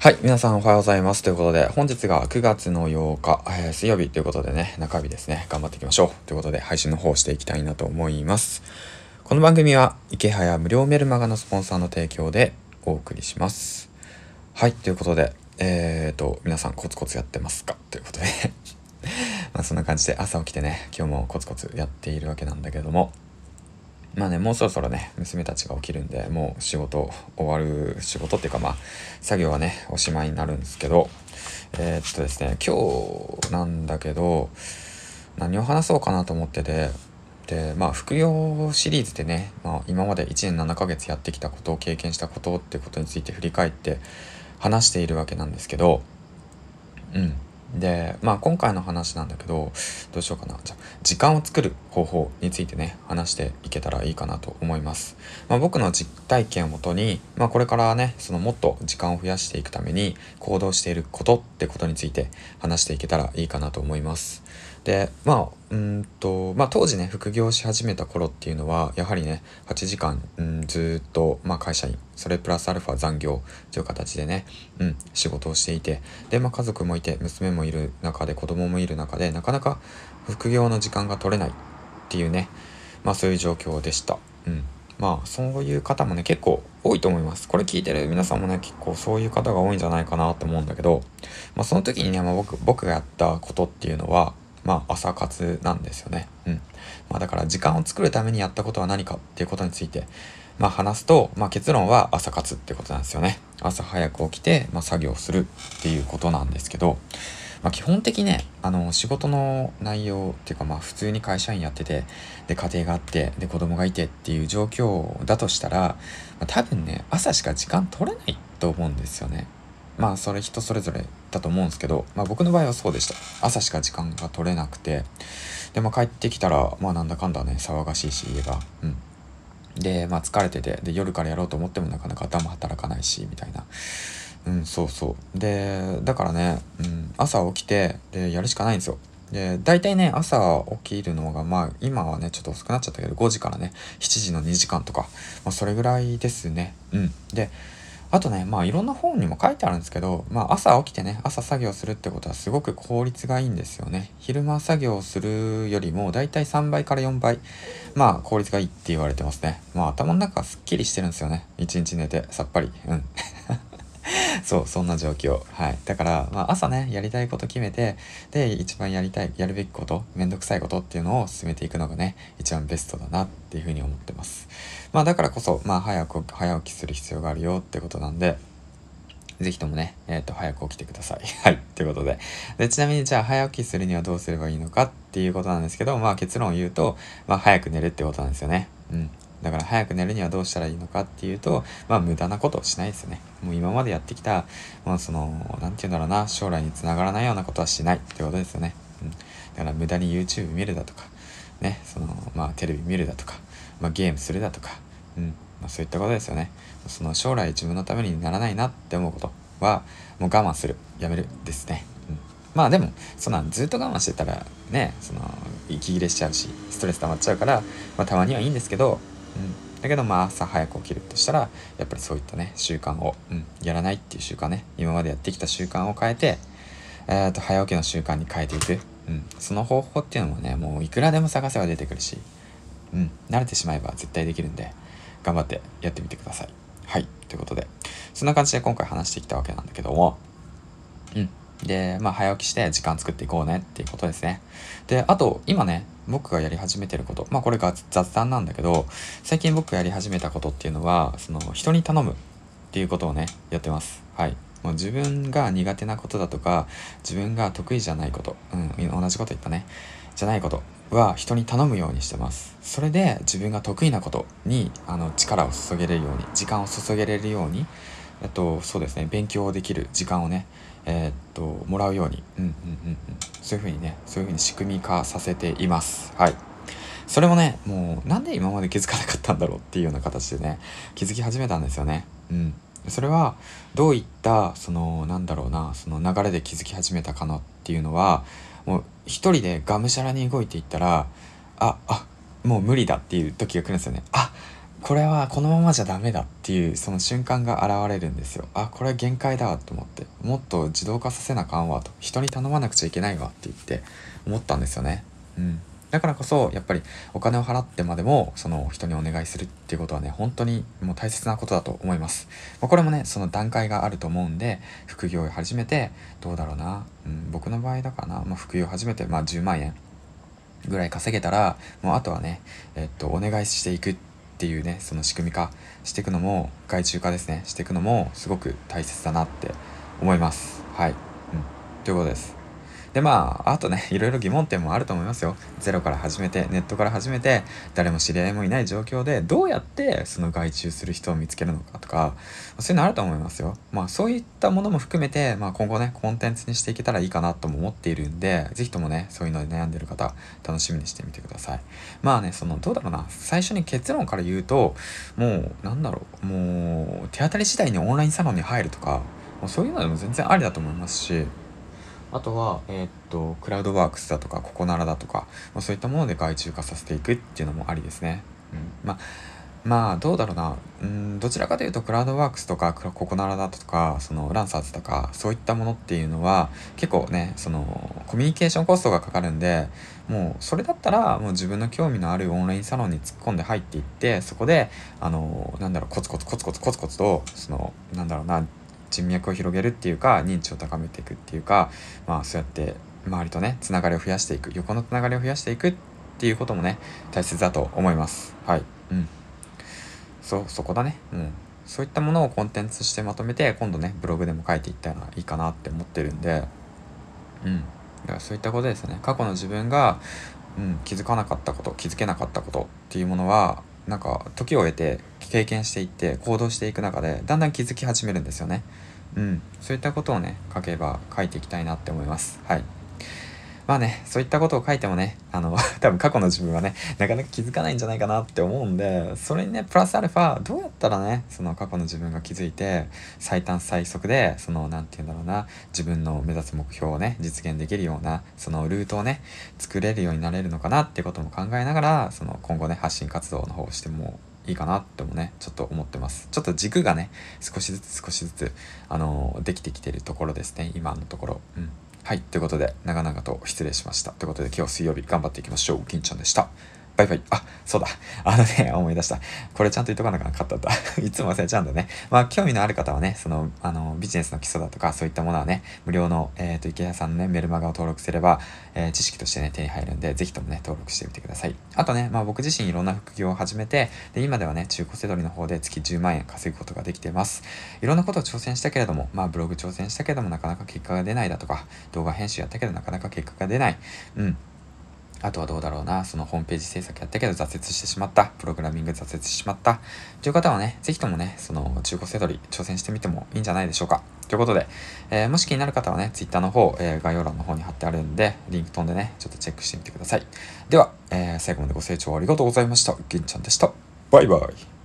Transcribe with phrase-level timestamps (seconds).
[0.00, 1.24] はい、皆さんおはようございます。
[1.24, 6.26] ということで、本日が9月の8日、えー、水曜日ということでね、中日ですね、頑張っていきましょう。
[6.26, 8.62] ということで、配信の方をしていきたいなと思います。
[9.24, 12.52] この番組は、池早無料メルマガのスポンサーの提供で
[12.84, 13.90] お送りします。
[14.54, 17.76] はい、ということで、えーと、皆さんコツコツやってますか？
[17.90, 18.26] ということで
[19.52, 23.10] まあそんな感じで朝起きてね、今日もコツコツやっているわけなんだけども、
[24.18, 28.76] まあね、もうそろそろね、娘たちが起きるんで、もう仕事終わる、仕事っていうかまあ、
[29.20, 31.08] 作業はね、おしまいになるんですけど、
[31.74, 32.74] えー、っとですね、今
[33.40, 34.50] 日なんだけど、
[35.36, 36.90] 何を話そうかなと思ってて、
[37.46, 43.98] で、まあ、副業シリーズでね、まあ、今まで1年7ヶ月やってきたことを経験したことってことについて振り返って
[44.58, 46.02] 話しているわけなんですけど、
[47.14, 47.34] うん。
[47.74, 49.72] で、まあ今回の話なんだけど、
[50.12, 50.58] どうしようかな。
[50.64, 55.16] じゃ時間を作る方法についてね、話していけたらいいかなと思います。
[55.48, 64.42] まあ僕の実体験をもとに、まあこれからね、そのもっと時間を増やしていくために行動していることってことについて話していけたらいいかなと思います。
[64.84, 74.46] でまあうんとまあ当時ね副業し始めた頃っていうのはやはりね8時間、うん、ずっと、まあ、会社員それプラスアルファ残業という形でね、
[74.78, 79.78] うん、仕事をしていてで、まあ、家族もいて娘もいる中で子供もいる中でなかなか
[80.26, 81.52] 副業の時間が取れないっ
[82.08, 82.48] ていうね
[83.04, 84.18] まあそういう状況でした。
[84.46, 84.64] うん
[84.98, 87.48] まあそういう方もね結構多いと思います。
[87.48, 91.02] これ聞いてる皆さんもね結構そういう方が多いんじゃないかなと思うんだけど、
[91.54, 94.34] まあその時にね、まあ、僕僕がやったことっていうのは
[94.68, 96.28] まあ、朝活なんですよね。
[96.46, 96.60] うん。
[97.08, 100.06] まあ、だから時間を作るためにやったことは何かっていうことについて、
[100.58, 103.38] まあ、話すと、まあ、結論は朝活ってことなんですよね。
[103.62, 105.46] 朝早く起きて、まあ、作業する
[105.78, 106.98] っていうことなんですけど、
[107.62, 112.04] まあ、基本的ね、あの、仕事の内容っていうか、まあ、普通に会社員やってて、
[112.46, 115.96] で、家庭があって、で、子供がいてっていう状況だとしたら、ま
[116.40, 119.46] あ、多分ね、朝しか時間取れないと思うんですよね。
[119.98, 123.14] まあそれ人それぞれだと思うんですけど、まあ僕の場合はそうでした。
[123.46, 125.04] 朝しか時間が取れなくて、
[125.74, 128.60] で、まあ帰ってきたら、まあなんだかんだね、騒がしいし、家が。
[128.82, 128.96] うん。
[129.74, 133.64] で、まあ疲れてて、で、夜からやろうと思ってもなかなか頭働かないし、みたいな。
[134.46, 135.38] うん、そうそう。
[135.38, 138.98] で、だからね、うん、朝起きて、で、やるしかないんですよ。
[139.30, 145.02] で、大体ね、朝起きるのが、まあ、今はね、ちょっと遅くなっちゃったけど、5時からね、7時の2時間とか、
[145.44, 146.74] まあ、それぐらいですね。
[146.92, 147.12] うん。
[147.34, 147.50] で、
[148.10, 154.12] あとね、まあいろんな本にも書いてあるんですけど、まあ朝起きてね、朝作業するってことはすごく効率がいいんですよね。
[154.18, 157.38] 昼間作業するよりもだいたい3倍から4倍、
[157.94, 159.60] まあ効率がいいって言われてますね。
[159.74, 161.44] まあ頭の中はすっきりしてるんですよね。
[161.58, 162.72] 一日寝て、さっぱり。
[162.86, 163.04] うん。
[164.44, 165.40] そう、そんな状況。
[165.52, 165.78] はい。
[165.84, 167.96] だから、まあ、朝ね、やりたいこと決めて、
[168.30, 174.48] で、一番やりたい、やるべきこと、めんどくさいことっていうのを進めていくのがね、一番ベストだなっていうふうに思ってます。
[174.92, 178.38] まあ、だからこそ、まあ、早く、早起きする必要があるよってことなんで、
[179.40, 181.20] ぜひともね、えっ、ー、と、早く起きてください。
[181.44, 181.58] はい。
[181.76, 182.18] ということで。
[182.58, 186.96] で、ちなみにじゃあ早起きするにはどうすればいいのかっていうことなんですけど、まあ結論を言うと、
[187.28, 188.68] まあ早く寝るってことなんですよね。
[188.92, 189.10] うん。
[189.42, 193.20] だから早く寝るにはどうしたらいいのかっていうと、まあ無駄なことをしないですよね。
[193.42, 194.44] もう今までやってきた、
[194.84, 198.74] まあその、なんて言うんだろうな、将来につながらないようなことはしないってことですよね。
[199.02, 199.10] うん。
[199.10, 199.16] だ
[199.58, 201.04] から無駄に YouTube 見るだとか、
[201.60, 203.34] ね、その、まあテレビ見るだとか、
[203.80, 204.70] まあゲームするだとか、
[205.16, 205.34] うん。
[205.60, 206.50] まあそういったことですよね。
[206.88, 209.82] その将来自分のためにならないなって思うことは、
[210.18, 211.84] もう我慢する、やめるですね。
[212.08, 212.18] うん。
[212.54, 215.20] まあでも、そんなんずっと我慢してたらね、その、
[215.68, 217.62] 息切れしちゃうし、ストレス溜まっちゃうから、
[217.96, 218.98] まあたまにはいいんですけど、
[219.36, 226.38] うん、だけどまあ朝早く起きるとしたらやっぱりそういったね習慣を、うん、やらないっていう習慣ね今までやってきた習慣を変えて、
[227.06, 228.78] えー、と早起きの習慣に変えていく、
[229.08, 232.18] うん、その方法っていうのもねもういくらでも探せば出てくるし、
[232.92, 234.72] うん、慣れてしまえば絶対できるんで
[235.22, 236.48] 頑張ってやってみてください。
[236.86, 237.06] はい。
[237.28, 237.66] ということで
[238.14, 240.18] そんな感じで今回話してきたわけなんだけども
[241.14, 241.28] うん。
[241.62, 244.40] で、まあ、早起きして時間作っていこうねっていうことですね。
[244.86, 248.86] で、あと、今ね、僕がやり始めてること、まあ、これが雑談なんだけど、
[249.22, 252.14] 最近僕がやり始めたことっていうのは、その、人に頼むっ
[252.72, 254.02] ていうことをね、やってます。
[254.16, 254.36] はい。
[254.62, 256.66] もう自分が苦手なことだとか、
[257.02, 259.66] 自分が得意じゃないこと、うん、同じこと言ったね、
[260.16, 262.56] じゃないことは人に頼むようにしてます。
[262.62, 267.66] それで自分が得意なことに、あの、力を注げれるように、時間を注げれるように、
[268.22, 270.46] えっと、そうですね、勉強できる時間をね、
[270.86, 272.52] えー、っと、もらうように、うんうんうん
[272.88, 272.96] うん、
[273.42, 276.12] そういうふうにね、そういうふうに仕組み化させています。
[276.16, 276.34] はい。
[277.06, 280.58] それもね、もう、なんで今まで気づかなかったんだろうっていうような形でね、
[280.94, 282.06] 気づき始めたんですよね。
[282.30, 282.54] うん。
[282.86, 283.36] それは、
[283.74, 288.24] どういった、その、なんだろうな、その流れで気づき始めたかなっていうのは、
[288.66, 291.06] もう、一人でがむしゃらに動いていったら、
[291.58, 292.06] あ、あ、
[292.44, 294.02] もう無理だっていう時が来るんですよね。
[294.12, 294.32] あ、
[294.82, 298.48] これはこのままじゃダメだっていうその瞬間が現れるんですよ。
[298.54, 300.06] あこれ限界だわと思って。
[300.22, 301.90] もっと自動化させなあかんわと。
[302.00, 303.82] 人に頼まなくちゃいけないわって言って
[304.26, 305.04] 思ったんですよね。
[305.36, 305.60] うん。
[305.90, 306.82] だからこそやっぱり
[307.14, 312.28] お金を払ってまでもその人にお願いするっていうことはね本当にもう大切なことだと思います、
[312.60, 315.90] まあ、これもねその段階があると思うんで副業を始めて
[316.20, 319.74] どうだろうな、うん、僕の場合だからな、まあ、副業を始めてまあ10万円
[320.68, 322.42] ぐらい稼げたらもうあとはね
[322.74, 324.07] えっとお願いしていくって
[324.38, 325.50] ていうねその仕組み化
[325.84, 329.52] していくのも外注化ですねしていくのもすごく大切だなって
[330.00, 330.62] 思います。
[330.76, 330.96] はい、うん、
[331.84, 332.47] ということです。
[332.92, 335.36] でまああとねいろいろ疑問点もあると思いますよ。
[335.60, 337.42] ゼロから始めてネットから始めて
[337.74, 342.14] 誰も知り合いもいない状況でどうやってその外注する人を見つけるのかとか
[342.58, 343.56] そういうのあると思いますよ。
[343.72, 350.14] まあそういったものも含めて、まあ、今後ねコンテンツにしていけたらいいかなとも思っているんで是非ともねそういうので悩んでる方
[350.46, 351.60] 楽しみにしてみてください。
[352.02, 353.06] まあねそのどうだろうな。
[353.08, 354.74] 最初に結論から言うと
[355.16, 356.26] もうなんだろう。
[356.26, 359.02] もう手当たり次第にオンラインサロンに入るとか
[359.40, 361.26] もうそういうのでも全然ありだと思いますし
[362.10, 368.22] あとは、えー、っと、クラウドワークスだとか、ココナラだとか、まあ、そういったもので外注化させていくっていうのもありですね。
[368.52, 368.88] うん。
[368.88, 368.98] まあ、
[369.64, 370.56] まあ、どうだろうな。
[370.82, 379.68] うん、どちらかというと、クラウドワークスとか、ココナラだとか、その、ランサーズとか、そういったものっていうのは、結構ね、その、コミュニケーションコストがかかるんで、
[380.08, 384.70] もう、それだったら、もう自分の興味のあるオンラインサロンに突っ込んで入っていって、そこで、
[385.00, 388.46] あの、なんだろう、コツコツコツコツコツコツと、その、なんだろうな、
[388.90, 391.70] 人脈を広げるっていうか認知を高めていくっていうか
[392.06, 392.74] まあそうやって
[393.06, 395.74] 周りとねつながりを増やしていく横のつながりを増やしていくっ
[396.18, 396.78] ていうこともね
[397.12, 398.34] 大切だと思います。
[398.44, 398.62] はい。
[398.90, 399.08] うん。
[400.20, 400.96] そうそこだね。
[401.12, 401.32] うん。
[401.64, 406.44] そういったものをコンテンツとしてまとめて今度ねブログでも書いていったらいいかなって思ってるんで。
[407.44, 407.60] うん。
[408.02, 408.98] だからそういったことですね。
[409.02, 410.00] 過去の自分が、
[410.56, 418.62] うん、気づかなかったこと気づけなかったことっていうものはなんか時を経て経験していって行動していく中でだんだん気づき始めるんですよね。
[419.16, 422.38] うん、そういったことをね書けば書いていきたいなって思います。
[422.46, 422.77] はい。
[423.68, 432.86] まあね、そういったことを書いてもね、あの、 多分過去の自分はね、なかなか気づかないんじゃないかなって思うんで、それにね、プラスアルファ、どうやったらね、その過去の自分が気づいて、
[433.18, 439.20] 最短最速で、その、なんて言うんだろうな、自分の目指す目標をね、実現できるような、そのルートをね、
[439.58, 446.28] 作れるようになれるのかなっていうことも考えながら、その、今後ね、発信活動の方をしてもいいかなってもね、ちょっと思ってます。
[446.30, 447.10] ちょっと軸がね、
[447.40, 448.52] 少しずつ少しずつ、
[448.88, 451.40] あの、できてきてるところですね、今のところ。
[451.58, 451.70] うん。
[452.08, 452.20] はい。
[452.22, 454.12] ということで、長々と失礼しました。
[454.12, 455.82] ということで、今日水曜日頑張っていきましょう。
[455.86, 456.48] 金ちゃんでした。
[456.98, 457.22] バイバイ。
[457.30, 457.86] あ、そうだ。
[458.24, 459.20] あのね、思い出した。
[459.54, 460.68] これちゃんと言っとかなかったんだ。
[461.00, 461.86] いつも忘れちゃうんだね。
[462.10, 468.40] まあ、興味のある方はね、その、あの、ビジネスの基礎だとか、そういったものはね、無料の、えっ、ー、と、池谷さんのね、メルマガを登録すれば、
[468.74, 471.54] えー、知識としてね、手に入るんで、ぜひともね、登録してみてください。
[471.76, 477.44] あとね、まあ、僕自身いろんな副業を始めて、で、今ではね、中古セドリの方で月10万円稼ぐことができています。
[477.80, 483.78] いろんなことを挑戦したけれども、まあ、ブログ挑戦したけれども、なかなか結果が出ないだとか、動画編集やったけど、なかなか結果が出ない。
[484.16, 484.36] うん。
[485.20, 489.80] あとはどうだろうな、そのホームページ制作やったけど挫折してしまった、プログラミング挫折してしまった、
[490.22, 494.02] という方はね、ぜひともね、その中古セドリ挑戦してみてもいいんじゃないでしょうか。
[494.28, 494.66] ということで、
[495.10, 500.26] えー、もし気になる方はね、Twitter の方、えー、概要欄の方に貼ってあるんで、リンク飛んでね、ちょっとチェックしてみてください。
[500.68, 502.96] では、えー、最後までご清聴ありがとうございました。
[503.08, 503.72] 銀ちゃんでした。
[504.10, 504.77] バイバイ。